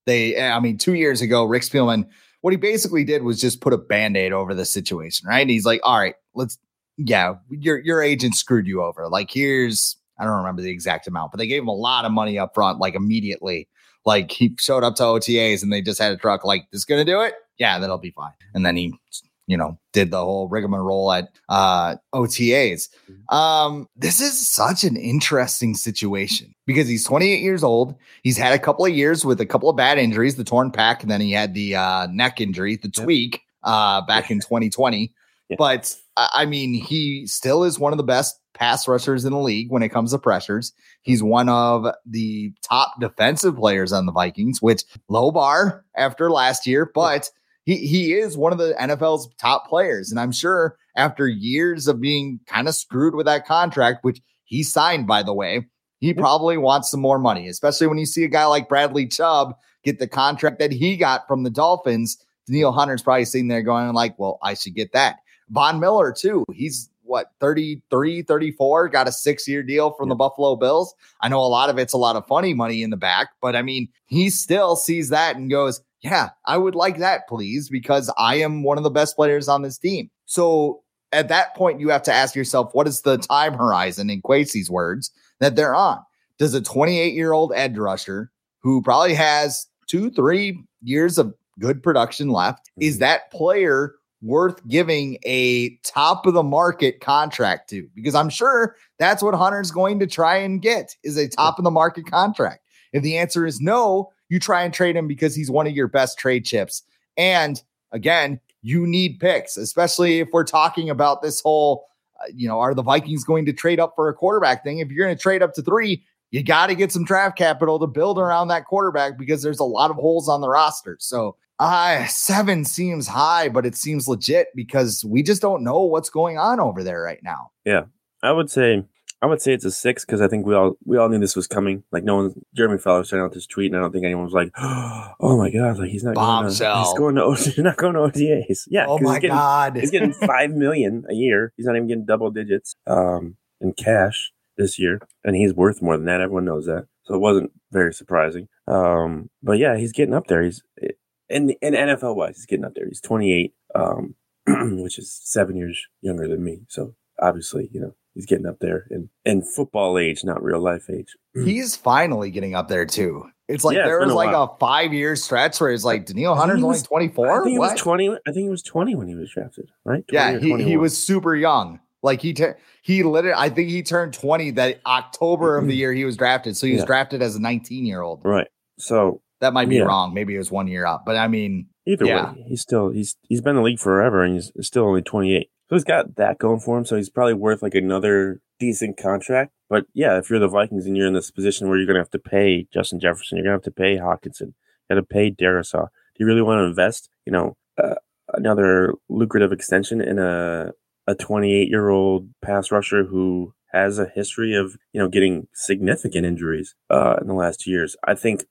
[0.06, 2.08] They, I mean, two years ago, Rick Spielman,
[2.41, 5.41] what he basically did was just put a band aid over the situation, right?
[5.41, 6.58] And he's like, All right, let's,
[6.98, 9.08] yeah, your, your agent screwed you over.
[9.10, 12.12] Like, here's, I don't remember the exact amount, but they gave him a lot of
[12.12, 13.68] money up front, like immediately.
[14.06, 17.04] Like he showed up to OTAs and they just had a truck, like, this gonna
[17.04, 17.34] do it?
[17.58, 18.34] Yeah, that'll be fine.
[18.54, 18.94] And then he,
[19.47, 22.89] you know, did the whole rigmarole at uh OTAs.
[23.29, 27.95] Um, this is such an interesting situation because he's 28 years old.
[28.23, 31.01] He's had a couple of years with a couple of bad injuries, the torn pec,
[31.01, 35.13] and then he had the uh neck injury, the tweak, uh, back in 2020.
[35.47, 35.58] Yeah.
[35.60, 39.38] But I I mean, he still is one of the best pass rushers in the
[39.38, 40.73] league when it comes to pressures.
[41.03, 46.65] He's one of the top defensive players on the Vikings, which low bar after last
[46.65, 47.29] year, but
[47.65, 50.12] he he is one of the NFL's top players.
[50.12, 54.63] And I'm sure after years of being kind of screwed with that contract, which he
[54.63, 55.65] signed, by the way,
[55.99, 59.56] he probably wants some more money, especially when you see a guy like Bradley Chubb
[59.84, 62.17] get the contract that he got from the Dolphins.
[62.47, 65.17] Danielle Hunter's probably sitting there going like, well, I should get that.
[65.49, 66.45] Von Miller, too.
[66.54, 70.93] He's what 33, 34, got a six year deal from the Buffalo Bills.
[71.21, 73.56] I know a lot of it's a lot of funny money in the back, but
[73.56, 78.13] I mean, he still sees that and goes, yeah, I would like that, please, because
[78.15, 80.12] I am one of the best players on this team.
[80.26, 84.22] So at that point, you have to ask yourself, what is the time horizon, in
[84.22, 85.98] Kwesi's words, that they're on?
[86.38, 91.82] Does a 28 year old edge rusher who probably has two, three years of good
[91.82, 93.00] production left, is mm-hmm.
[93.02, 97.88] that player worth giving a top of the market contract to?
[97.96, 101.63] Because I'm sure that's what Hunter's going to try and get is a top of
[101.63, 102.60] the market contract.
[102.94, 105.88] If the answer is no, you try and trade him because he's one of your
[105.88, 106.84] best trade chips.
[107.18, 107.62] And
[107.92, 111.86] again, you need picks, especially if we're talking about this whole,
[112.22, 114.80] uh, you know, are the Vikings going to trade up for a quarterback thing?
[114.80, 117.80] If you're going to trade up to three, you got to get some draft capital
[117.80, 120.98] to build around that quarterback because there's a lot of holes on the roster.
[121.00, 126.10] So, uh, seven seems high, but it seems legit because we just don't know what's
[126.10, 127.52] going on over there right now.
[127.64, 127.84] Yeah.
[128.24, 128.84] I would say
[129.26, 131.36] I would say it's a six because I think we all we all knew this
[131.36, 131.84] was coming.
[131.92, 134.36] Like no one, Jeremy Fowler sent out this tweet, and I don't think anyone was
[134.36, 134.52] like,
[135.20, 138.02] "Oh my god, like he's not going to, he's going to he's not going to
[138.02, 139.76] OTAs." Yeah, oh my he's getting, God.
[139.78, 141.54] he's getting five million a year.
[141.58, 145.98] He's not even getting double digits um, in cash this year, and he's worth more
[145.98, 146.22] than that.
[146.22, 148.48] Everyone knows that, so it wasn't very surprising.
[148.68, 150.44] Um, but yeah, he's getting up there.
[150.44, 150.62] He's
[151.30, 152.86] in in NFL wise, he's getting up there.
[152.88, 154.14] He's 28, um,
[154.84, 156.60] which is seven years younger than me.
[156.68, 160.89] So obviously, you know, he's getting up there in in football age, not real life
[160.89, 161.15] age.
[161.36, 163.25] He's finally getting up there too.
[163.47, 164.56] It's like Yeah, there been was a like while.
[164.56, 167.32] a five year stretch where it's like Danielle I Hunter's he only was- 24.
[167.32, 167.73] I think he was?
[167.80, 168.10] 20.
[168.10, 170.04] I think he was 20 when he was drafted, right?
[170.12, 171.80] Yeah, he, he was super young.
[172.01, 175.91] Like he tur- he literally I think he turned 20 that October of the year
[175.93, 176.56] he was drafted.
[176.58, 176.86] So he was Yeah.
[176.88, 178.21] drafted as a 19 year old.
[178.23, 178.47] right.
[178.80, 179.84] So That might be Yeah.
[179.84, 180.13] wrong.
[180.13, 181.04] Maybe it was one year up.
[181.06, 182.32] But I mean, either Yeah.
[182.34, 185.49] way, he's still he's he's been in the league forever, and he's still only 28.
[185.69, 186.86] So he's got that going for him.
[186.86, 189.51] So he's probably worth like another decent contract.
[189.69, 192.01] But yeah, if you're the Vikings and you're in this position where you're going to
[192.01, 194.54] have to pay Justin Jefferson, you're going to have to pay Hockenson, you
[194.89, 195.88] got to pay Darrisaw.
[195.88, 197.10] Do you really want to invest?
[197.25, 197.95] You know, uh,
[198.34, 200.71] another lucrative extension in a
[201.08, 206.25] a 28 year old pass rusher who has a history of you know getting significant
[206.25, 207.95] injuries uh, in the last two years.
[208.04, 208.45] I think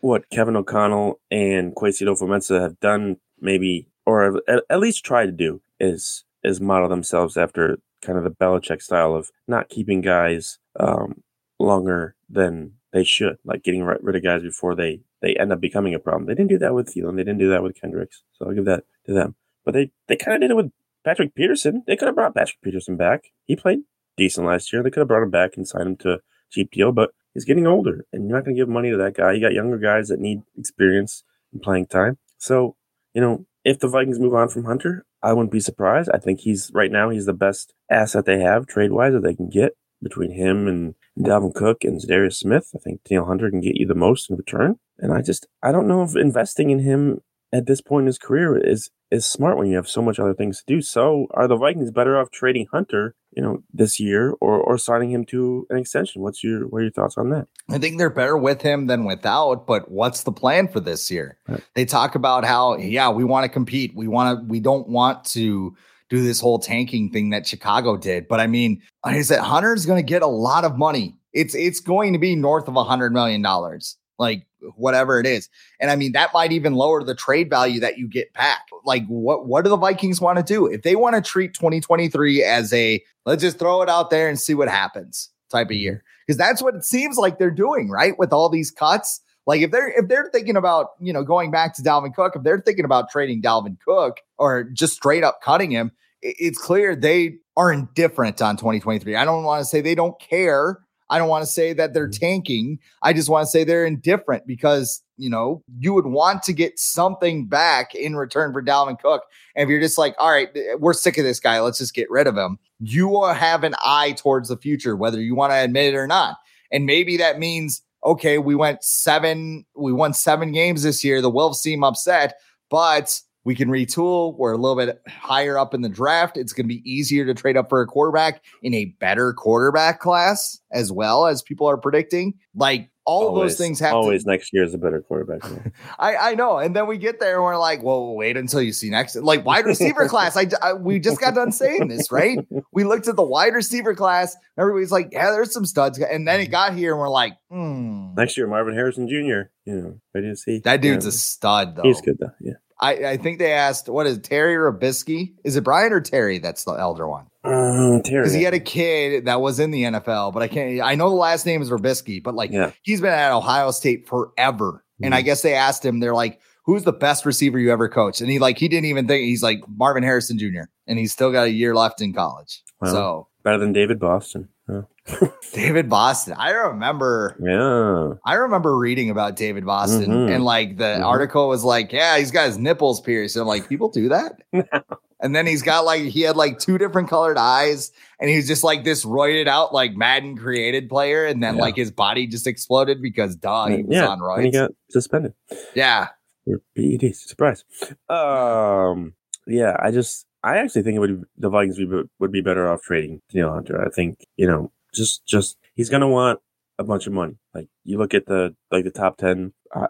[0.00, 5.60] what Kevin O'Connell and Kwesi Mensah have done, maybe or at least tried to do,
[5.80, 11.22] is is model themselves after kind of the Belichick style of not keeping guys um,
[11.58, 15.60] longer than they should, like getting ri- rid of guys before they they end up
[15.60, 16.26] becoming a problem.
[16.26, 17.16] They didn't do that with Thielen.
[17.16, 18.22] They didn't do that with Kendricks.
[18.32, 19.34] So I'll give that to them.
[19.64, 20.70] But they they kind of did it with
[21.04, 21.82] Patrick Peterson.
[21.86, 23.24] They could have brought Patrick Peterson back.
[23.44, 23.80] He played
[24.16, 24.82] decent last year.
[24.82, 26.18] They could have brought him back and signed him to a
[26.50, 29.14] cheap deal, but he's getting older, and you're not going to give money to that
[29.14, 29.32] guy.
[29.32, 32.18] You got younger guys that need experience and playing time.
[32.38, 32.76] So,
[33.14, 36.08] you know, if the Vikings move on from Hunter, I wouldn't be surprised.
[36.14, 39.34] I think he's right now he's the best asset they have trade wise that they
[39.34, 42.70] can get between him and Dalvin Cook and Za'Darius Smith.
[42.74, 44.76] I think Danielle Hunter can get you the most in return.
[44.98, 47.20] And I just I don't know if investing in him
[47.52, 50.34] at this point in his career is is smart when you have so much other
[50.34, 50.82] things to do.
[50.82, 55.10] So are the Vikings better off trading Hunter, you know, this year or or signing
[55.10, 56.22] him to an extension?
[56.22, 57.48] What's your what are your thoughts on that?
[57.70, 61.38] I think they're better with him than without, but what's the plan for this year?
[61.48, 61.62] Right.
[61.74, 63.92] They talk about how, yeah, we want to compete.
[63.94, 65.76] We want to, we don't want to
[66.08, 68.28] do this whole tanking thing that Chicago did.
[68.28, 71.14] But I mean, like I said, Hunter's going to get a lot of money.
[71.34, 75.48] It's it's going to be north of a hundred million dollars, like whatever it is.
[75.80, 78.66] And I mean, that might even lower the trade value that you get back.
[78.84, 82.42] Like, what what do the Vikings want to do if they want to treat 2023
[82.42, 85.80] as a let's just throw it out there and see what happens type of mm-hmm.
[85.80, 86.04] year?
[86.26, 88.18] Because that's what it seems like they're doing, right?
[88.18, 89.20] With all these cuts.
[89.46, 92.42] Like if they're if they're thinking about you know going back to Dalvin Cook, if
[92.42, 97.36] they're thinking about trading Dalvin Cook or just straight up cutting him, it's clear they
[97.56, 99.16] are indifferent on 2023.
[99.16, 100.80] I don't want to say they don't care.
[101.10, 102.24] I don't want to say that they're mm-hmm.
[102.24, 102.78] tanking.
[103.02, 106.78] I just want to say they're indifferent because, you know, you would want to get
[106.78, 109.24] something back in return for Dalvin Cook.
[109.56, 112.10] And if you're just like, all right, we're sick of this guy, let's just get
[112.10, 115.56] rid of him, you will have an eye towards the future, whether you want to
[115.56, 116.36] admit it or not.
[116.70, 121.20] And maybe that means, okay, we went seven, we won seven games this year.
[121.20, 122.34] The Wilfs seem upset,
[122.70, 124.36] but we can retool.
[124.36, 126.36] We're a little bit higher up in the draft.
[126.36, 130.00] It's going to be easier to trade up for a quarterback in a better quarterback
[130.00, 132.34] class as well as people are predicting.
[132.54, 133.96] Like all always, of those things happen.
[133.96, 135.50] always to, next year is a better quarterback.
[135.98, 138.70] I, I know, and then we get there and we're like, well, wait until you
[138.70, 140.36] see next like wide receiver class.
[140.36, 142.38] I, I, we just got done saying this, right?
[142.70, 144.36] We looked at the wide receiver class.
[144.58, 148.12] Everybody's like, yeah, there's some studs, and then it got here and we're like, hmm.
[148.14, 149.48] next year Marvin Harrison Jr.
[149.64, 151.08] You know, ready to see that dude's yeah.
[151.08, 151.84] a stud though.
[151.84, 152.32] He's good though.
[152.40, 152.52] Yeah.
[152.80, 155.34] I, I think they asked, what is it, Terry Robiskie?
[155.44, 157.26] Is it Brian or Terry that's the elder one?
[157.44, 158.22] Um, Terry.
[158.22, 161.08] Because he had a kid that was in the NFL, but I can't, I know
[161.08, 162.72] the last name is Robiskie, but like yeah.
[162.82, 164.84] he's been at Ohio State forever.
[164.94, 165.04] Mm-hmm.
[165.04, 165.26] And I mm-hmm.
[165.26, 168.20] guess they asked him, they're like, who's the best receiver you ever coached?
[168.20, 170.68] And he like, he didn't even think, he's like Marvin Harrison Jr.
[170.86, 172.62] And he's still got a year left in college.
[172.80, 174.48] Well, so better than David Boston.
[175.52, 176.34] David Boston.
[176.36, 177.36] I remember.
[177.40, 178.18] Yeah.
[178.24, 180.32] I remember reading about David Boston mm-hmm.
[180.32, 181.04] and like the mm-hmm.
[181.04, 183.36] article was like, yeah, he's got his nipples pierced.
[183.36, 184.42] And I'm like, people do that?
[185.20, 188.62] and then he's got like, he had like two different colored eyes and he's just
[188.62, 191.24] like this roided out, like Madden created player.
[191.24, 191.62] And then yeah.
[191.62, 194.08] like his body just exploded because duh, he was yeah.
[194.08, 194.36] on roids.
[194.36, 195.32] And he got suspended.
[195.74, 196.08] Yeah.
[196.44, 197.14] For PED.
[197.14, 197.64] Surprise.
[198.08, 199.14] Um,
[199.46, 202.82] yeah, I just, I actually think it would the Vikings would, would be better off
[202.82, 203.84] trading Danielle Hunter.
[203.84, 206.40] I think, you know, just just he's gonna want
[206.78, 207.38] a bunch of money.
[207.54, 209.88] Like you look at the like the top ten uh,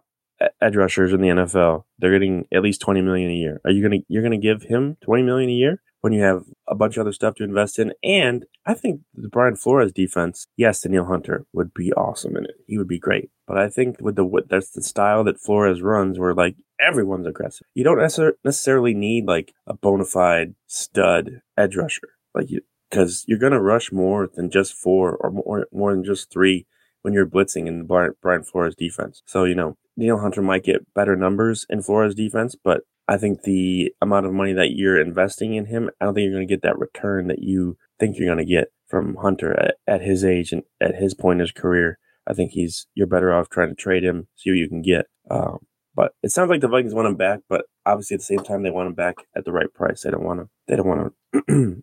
[0.60, 3.60] edge rushers in the NFL, they're getting at least twenty million a year.
[3.64, 6.74] Are you gonna you're gonna give him twenty million a year when you have a
[6.74, 7.92] bunch of other stuff to invest in?
[8.02, 12.54] And I think the Brian Flores defense, yes, Danielle Hunter would be awesome in it.
[12.66, 13.30] He would be great.
[13.48, 17.66] But I think with the that's the style that Flores runs, where like everyone's aggressive.
[17.74, 17.98] You don't
[18.44, 22.10] necessarily need like a bona fide stud edge rusher.
[22.34, 26.30] Like you, because you're to rush more than just four or more, more than just
[26.30, 26.66] three
[27.02, 29.22] when you're blitzing in Brian, Brian Flores defense.
[29.24, 33.42] So, you know, Danielle Hunter might get better numbers in Flores defense, but I think
[33.42, 36.52] the amount of money that you're investing in him, I don't think you're going to
[36.52, 40.24] get that return that you think you're going to get from Hunter at, at his
[40.24, 41.98] age and at his point in his career.
[42.28, 45.06] I think he's, you're better off trying to trade him, see what you can get.
[45.30, 45.58] Um,
[45.94, 48.62] but it sounds like the Vikings want him back, but obviously at the same time,
[48.62, 50.02] they want him back at the right price.
[50.02, 51.12] They don't want to, they don't want
[51.48, 51.82] to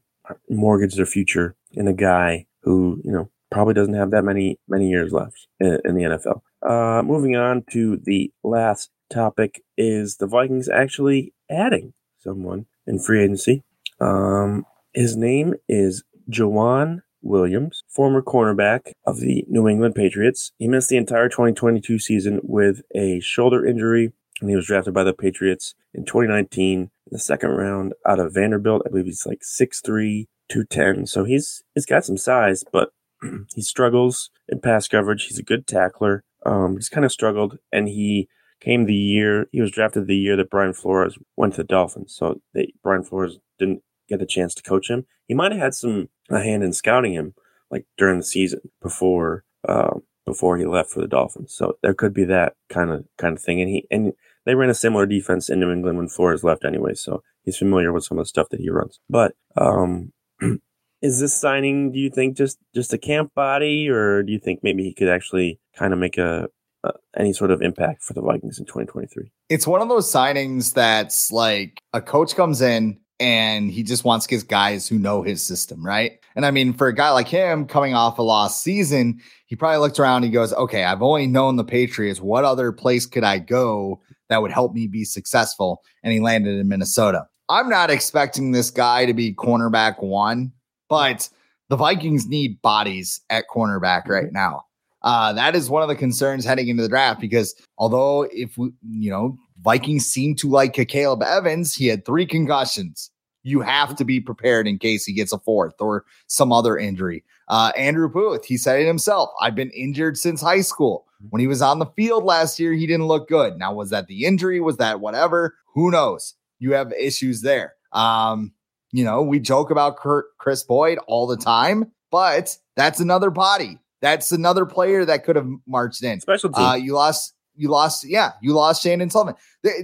[0.49, 4.89] mortgage their future in a guy who, you know, probably doesn't have that many, many
[4.89, 6.41] years left in, in the NFL.
[6.67, 13.23] Uh, moving on to the last topic is the Vikings actually adding someone in free
[13.23, 13.63] agency.
[13.99, 20.51] Um, his name is Joejuan Williams, former cornerback of the New England Patriots.
[20.57, 25.03] He missed the entire 2022 season with a shoulder injury, and he was drafted by
[25.03, 28.83] the Patriots in 2019 in the second round out of Vanderbilt.
[28.85, 31.07] I believe he's like 6'3, 210.
[31.07, 32.91] So he's he's got some size, but
[33.55, 35.25] he struggles in pass coverage.
[35.25, 36.23] He's a good tackler.
[36.45, 38.29] Um, he's kind of struggled, and he
[38.61, 42.15] came the year he was drafted the year that Brian Flores went to the Dolphins.
[42.15, 45.05] So they, Brian Flores didn't get the chance to coach him.
[45.27, 47.33] He might have had some a hand in scouting him,
[47.71, 51.53] like during the season before uh, before he left for the Dolphins.
[51.53, 53.61] So there could be that kind of kind of thing.
[53.61, 54.13] And he and
[54.45, 57.91] they ran a similar defense in New England when Flores left anyway, so he's familiar
[57.91, 58.99] with some of the stuff that he runs.
[59.09, 60.13] But um,
[61.01, 64.61] is this signing, do you think, just just a camp body, or do you think
[64.63, 66.49] maybe he could actually kind of make a,
[66.83, 69.31] a any sort of impact for the Vikings in 2023?
[69.49, 74.28] It's one of those signings that's like a coach comes in and he just wants
[74.28, 76.19] his guys who know his system, right?
[76.36, 79.80] And I mean, for a guy like him coming off a lost season, he probably
[79.80, 80.17] looked around.
[80.17, 82.19] And he goes, "Okay, I've only known the Patriots.
[82.19, 85.82] What other place could I go that would help me be successful.
[86.04, 87.28] And he landed in Minnesota.
[87.49, 90.51] I'm not expecting this guy to be cornerback one,
[90.89, 91.30] but
[91.69, 94.36] the Vikings need bodies at cornerback right mm-hmm.
[94.36, 94.63] now.
[95.04, 98.71] Uh, that is one of the concerns heading into the draft because although if we,
[98.89, 103.12] you know, Vikings seem to like Caleb Evans, he had three concussions.
[103.43, 107.23] you have to be prepared in case he gets a fourth or some other injury.
[107.47, 109.30] Uh, Andrew Booth, he said it himself.
[109.39, 111.06] I've been injured since high school.
[111.30, 113.58] When he was on the field last year, he didn't look good.
[113.58, 114.60] Now, was that the injury?
[114.60, 115.56] Was that whatever?
[115.75, 116.34] Who knows?
[116.60, 117.73] You have issues there.
[117.91, 118.51] Um,
[118.91, 123.78] you know, we joke about Kurt, Kris Boyd all the time, but that's another body.
[124.01, 126.19] That's another player that could have marched in.
[126.19, 126.63] Special team.
[126.63, 129.36] Uh, you lost you lost, yeah, you lost Chandon Sullivan.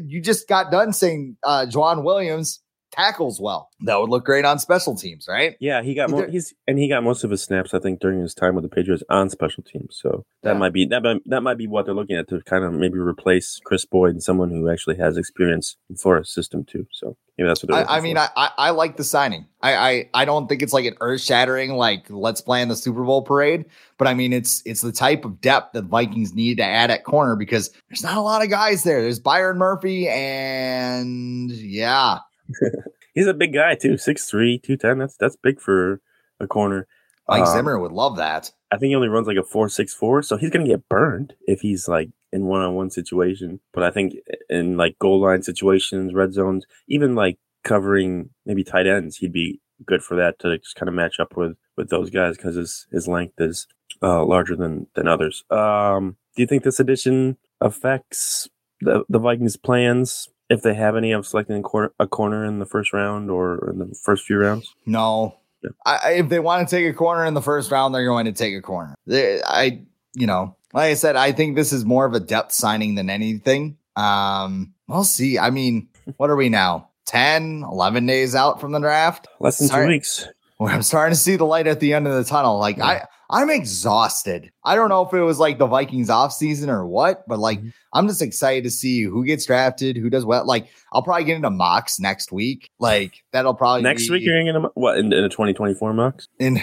[0.06, 3.70] You just got done saying uh Joejuan Williams tackles well.
[3.82, 5.56] That would look great on special teams, right?
[5.60, 8.20] Yeah, he got mo- he's and he got most of his snaps, I think, during
[8.22, 9.98] his time with the Patriots on special teams.
[10.02, 10.58] So that Yeah.
[10.60, 12.98] might be that might, that might be what they're looking at to kind of maybe
[13.00, 16.86] replace Kris Boyd and someone who actually has experience for a system too.
[16.92, 18.18] So maybe that's what they're I, I mean.
[18.18, 19.46] I, I I like the signing.
[19.62, 22.76] I, I I don't think it's like an earth shattering like let's play in the
[22.76, 23.66] Super Bowl parade,
[23.98, 27.04] but I mean it's it's the type of depth that Vikings need to add at
[27.04, 29.02] corner because there's not a lot of guys there.
[29.02, 32.20] There's Byron Murphy and yeah,
[33.14, 34.98] he's a big guy too, 6'3", 210.
[35.00, 36.02] That's that's big for
[36.40, 36.88] a corner.
[37.28, 38.52] Mike Um, Zimmer would love that.
[38.72, 41.34] I think he only runs like a four six four, so he's gonna get burned
[41.48, 43.60] if he's like in one on one situation.
[43.74, 44.16] But I think
[44.50, 49.62] in like goal line situations, red zones, even like covering maybe tight ends, he'd be
[49.86, 52.88] good for that to just kind of match up with with those guys because his
[52.92, 53.68] his length is
[54.02, 55.44] uh, larger than than others.
[55.50, 58.48] Um, do you think this addition affects
[58.82, 62.60] the the Vikings' plans if they have any of selecting a corner, a corner in
[62.60, 64.76] the first round or in the first few rounds?
[64.86, 65.38] No.
[65.64, 65.70] Yeah.
[65.86, 68.34] I, if they want to take a corner in the first round, they're going to
[68.34, 68.94] take a corner.
[69.08, 69.84] They, I,
[70.14, 73.10] you know, like I said, I think this is more of a depth signing than
[73.10, 73.78] anything.
[73.96, 75.40] Um, we'll see.
[75.40, 75.88] I mean,
[76.18, 76.90] what are we now?
[77.06, 79.30] 10, 11 days out from the draft?
[79.40, 79.86] Less than Sorry.
[79.86, 80.28] two weeks.
[80.60, 82.60] I'm starting to see the light at the end of the tunnel.
[82.60, 84.52] Like I, I'm exhausted.
[84.64, 87.62] I don't know if it was like the Vikings off season or what, but like
[87.62, 87.74] Mhm.
[87.94, 90.46] I'm just excited to see who gets drafted, who does what.
[90.46, 92.70] Like I'll probably get into mocks next week.
[92.80, 96.28] Like that'll probably Next be week you're get a, what in, in a 2024 mocks?
[96.40, 96.60] in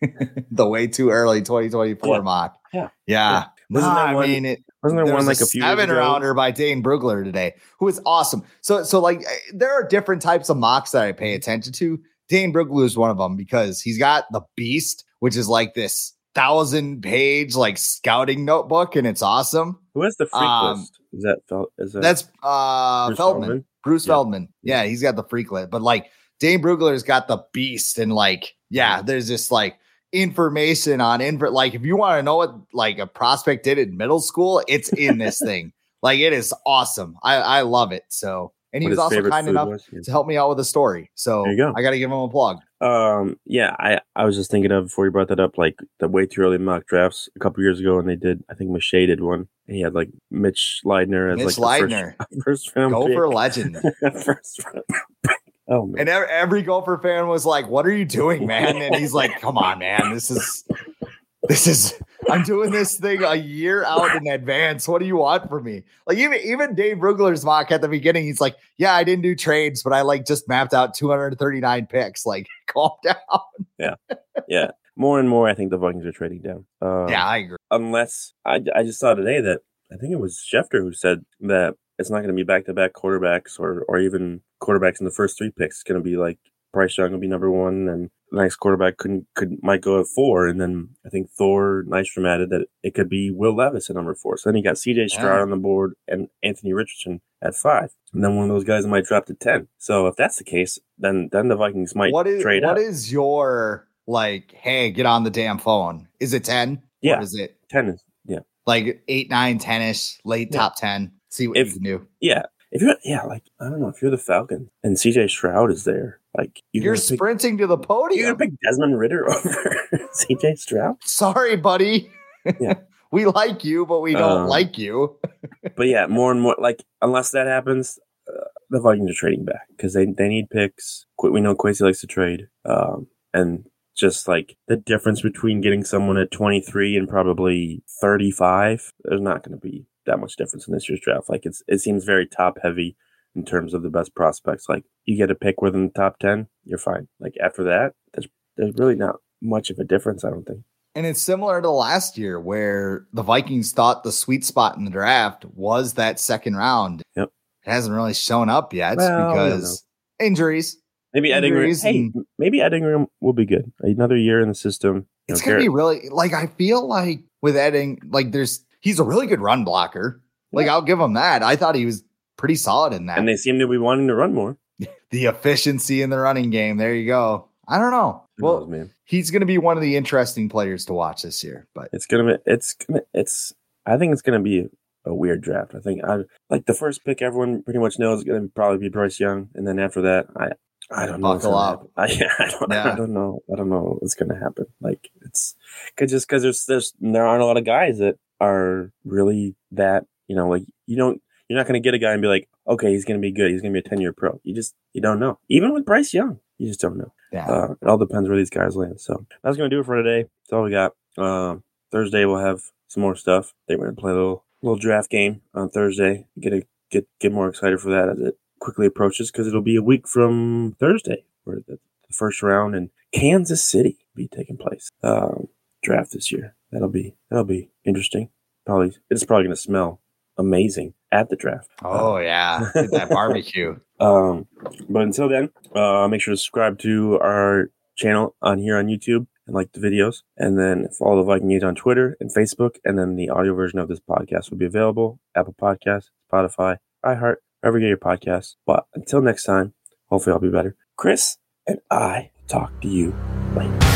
[0.50, 2.20] the way too early 2024 Yeah.
[2.22, 2.58] mock.
[2.72, 2.88] Yeah.
[3.06, 3.44] Yeah.
[3.70, 5.60] Wasn't Nah, there I one- mean it Wasn't there there one was like a few
[5.62, 8.42] seven rounder by Dane Brugler today, who is awesome.
[8.60, 11.98] So, so like eh, there are different types of mocks that I pay attention to.
[12.28, 16.12] Dane Brugler is one of them because he's got the beast, which is like this
[16.34, 19.78] thousand page like scouting notebook, and it's awesome.
[19.94, 20.98] Who has the freak Um, list?
[21.12, 23.48] Is that Fel- is that That's uh Bruce Feldman.
[23.48, 23.64] Feldman?
[23.84, 24.12] Bruce Yeah.
[24.14, 24.48] Feldman.
[24.62, 28.54] Yeah, he's got the freak list, but like Dane Brugler's got the beast, and like,
[28.68, 29.78] yeah, there's just like
[30.12, 31.50] information on info.
[31.50, 34.90] Like, if you want to know what like a prospect did in middle school, it's
[34.92, 35.72] in this thing.
[36.02, 37.16] Like, it is awesome.
[37.22, 38.02] I I love it.
[38.08, 39.84] So, and he was also kind enough was?
[39.90, 40.00] Yeah.
[40.02, 41.10] to help me out with a story.
[41.14, 41.72] So There you go.
[41.74, 42.58] I got to give him a plug.
[42.80, 46.08] Um, yeah, I I was just thinking of before you brought that up, like the
[46.08, 48.44] way too early mock drafts a couple years ago, and they did.
[48.50, 49.48] I think Mache did one.
[49.66, 53.34] And he had like Mitch Leidner as Mitch like Leidner, first, first round go pick.
[53.34, 53.78] legend.
[54.22, 54.84] first round.
[55.68, 58.94] Oh man, And every, every Gopher fan was like, "What are you doing, man?" And
[58.94, 60.12] he's like, "Come on, man.
[60.12, 60.64] This is
[61.48, 61.98] this is
[62.30, 64.88] I'm doing this thing a year out in advance.
[64.88, 68.24] What do you want from me?" Like even even Dave Brugler's mock at the beginning,
[68.24, 72.24] he's like, "Yeah, I didn't do trades, but I like just mapped out 239 picks.
[72.26, 73.16] Like, calm down."
[73.78, 73.94] Yeah,
[74.48, 74.70] yeah.
[74.96, 76.64] More and more, I think the Vikings are trading down.
[76.80, 77.56] Um, yeah, I agree.
[77.70, 79.60] unless I, I just saw today that
[79.92, 82.74] I think it was Schefter who said that it's not going to be back to
[82.74, 85.76] back quarterbacks or or even quarterbacks in the first three picks.
[85.76, 86.38] It's going to be like
[86.76, 90.06] Bryce Young will be number one, and the next quarterback couldn't could might go at
[90.14, 93.96] four, and then I think Thor Nystrom added that it could be Will Levis at
[93.96, 94.36] number four.
[94.36, 95.08] So then you got C.J.
[95.08, 95.42] Stroud Yeah.
[95.42, 99.06] on the board and Anthony Richardson at five, and then one of those guys might
[99.06, 99.68] drop to ten.
[99.78, 102.78] So if that's the case, then then the Vikings might What is trade what up.
[102.78, 104.52] is your like?
[104.52, 106.08] Hey, get on the damn phone.
[106.20, 106.82] Is it 10?
[107.00, 107.20] Yeah.
[107.22, 108.40] Is it ten is yeah.
[108.66, 110.58] like eight, nine, 10 ish, late Yeah.
[110.58, 111.12] top 10?
[111.30, 112.06] See what If- you can do.
[112.20, 112.42] Yeah.
[112.72, 115.84] If you're yeah, like I don't know, if you're the Falcons and CJ Stroud is
[115.84, 118.18] there, like You're gonna pick, sprinting to the podium.
[118.20, 119.76] you're gonna pick Desmond Ridder over
[120.14, 120.96] CJ Stroud.
[121.02, 122.10] Sorry, buddy.
[122.60, 122.74] Yeah.
[123.12, 125.16] we like you, but we don't Um, like you.
[125.76, 127.98] But yeah, more and more like unless that happens,
[128.28, 131.06] uh, the Vikings are trading back because they they need picks.
[131.22, 133.64] We know Kwesi likes to trade, um, and
[133.96, 139.58] just like the difference between getting someone at 23 and probably 35, there's not going
[139.58, 141.28] to be that much difference in this year's draft.
[141.28, 142.96] Like it's it seems very top heavy
[143.34, 144.68] in terms of the best prospects.
[144.68, 147.08] Like you get a pick within the top 10, you're fine.
[147.20, 150.24] Like after that, there's there's really not much of a difference.
[150.24, 150.60] I don't think.
[150.94, 154.90] And it's similar to last year where the Vikings thought the sweet spot in the
[154.90, 157.02] draft was that second round.
[157.16, 157.30] Yep.
[157.66, 159.84] It hasn't really shown up yet Well, because
[160.18, 160.78] injuries.
[161.12, 161.74] Maybe Ed Ingram.
[161.74, 163.72] Hey, maybe Ed Ingram will be good.
[163.80, 165.06] Another year in the system.
[165.28, 169.04] It's know, gonna be really like I feel like with Edding, like there's he's a
[169.04, 170.22] really good run blocker.
[170.52, 170.74] Like Yeah.
[170.74, 171.42] I'll give him that.
[171.42, 172.04] I thought he was
[172.36, 173.18] pretty solid in that.
[173.18, 174.56] and they seem to be wanting to run more.
[175.10, 176.76] the efficiency in the running game.
[176.76, 177.48] There you go.
[177.66, 178.22] I don't know.
[178.38, 178.90] Well, knows, man.
[179.02, 181.66] he's going to be one of the interesting players to watch this year.
[181.74, 182.42] But It's gonna be.
[182.46, 183.00] It's gonna.
[183.12, 183.52] It's.
[183.84, 184.68] I think it's gonna be
[185.04, 185.74] a weird draft.
[185.74, 186.18] I think I
[186.48, 187.22] like the first pick.
[187.22, 190.52] Everyone pretty much knows is gonna probably be Bryce Young, and then after that, I.
[190.88, 191.34] I don't know.
[191.34, 191.90] Buckle gonna up.
[191.96, 192.04] I,
[192.38, 192.70] I don't.
[192.70, 192.92] Yeah.
[192.92, 193.40] I don't know.
[193.52, 194.66] I don't know what's gonna happen.
[194.80, 195.56] Like it's
[195.96, 200.04] cause just because there's there's there aren't a lot of guys that are really that
[200.28, 202.92] you know like you don't you're not gonna get a guy and be like okay
[202.92, 204.40] he's gonna be good he's gonna be a ten year pro.
[204.44, 205.38] You just you don't know.
[205.48, 207.12] Even with Bryce Young, you just don't know.
[207.32, 209.00] yeah, Uh, it all depends where these guys land.
[209.00, 210.28] So that's gonna do it for today.
[210.44, 210.92] That's all we got.
[211.18, 211.62] Um,
[211.92, 213.54] Thursday we'll have some more stuff.
[213.68, 216.26] They're gonna play a little little draft game on Thursday.
[216.40, 219.76] Get a, get get more excited for that as it quickly approaches because it'll be
[219.76, 221.74] a week from Thursday where the,
[222.08, 224.90] the first round in Kansas City be taking place.
[225.02, 225.48] Um,
[225.82, 226.56] draft this year.
[226.76, 228.28] That'll be that'll be interesting.
[228.66, 230.02] Probably it's probably gonna smell
[230.36, 231.70] amazing at the draft.
[231.82, 233.76] oh yeah, that barbecue.
[233.98, 234.46] Um,
[234.90, 239.26] but until then, uh, make sure to subscribe to our channel on here on YouTube
[239.46, 242.76] and like the videos, and then follow the Viking Age on Twitter and Facebook.
[242.84, 247.36] And then the audio version of this podcast will be available Apple Podcasts, Spotify, iHeart,
[247.62, 248.56] wherever you get your podcasts.
[248.66, 249.72] But until next time,
[250.10, 250.76] hopefully I'll be better.
[250.98, 253.14] Chris and I talk to you
[253.54, 253.95] later.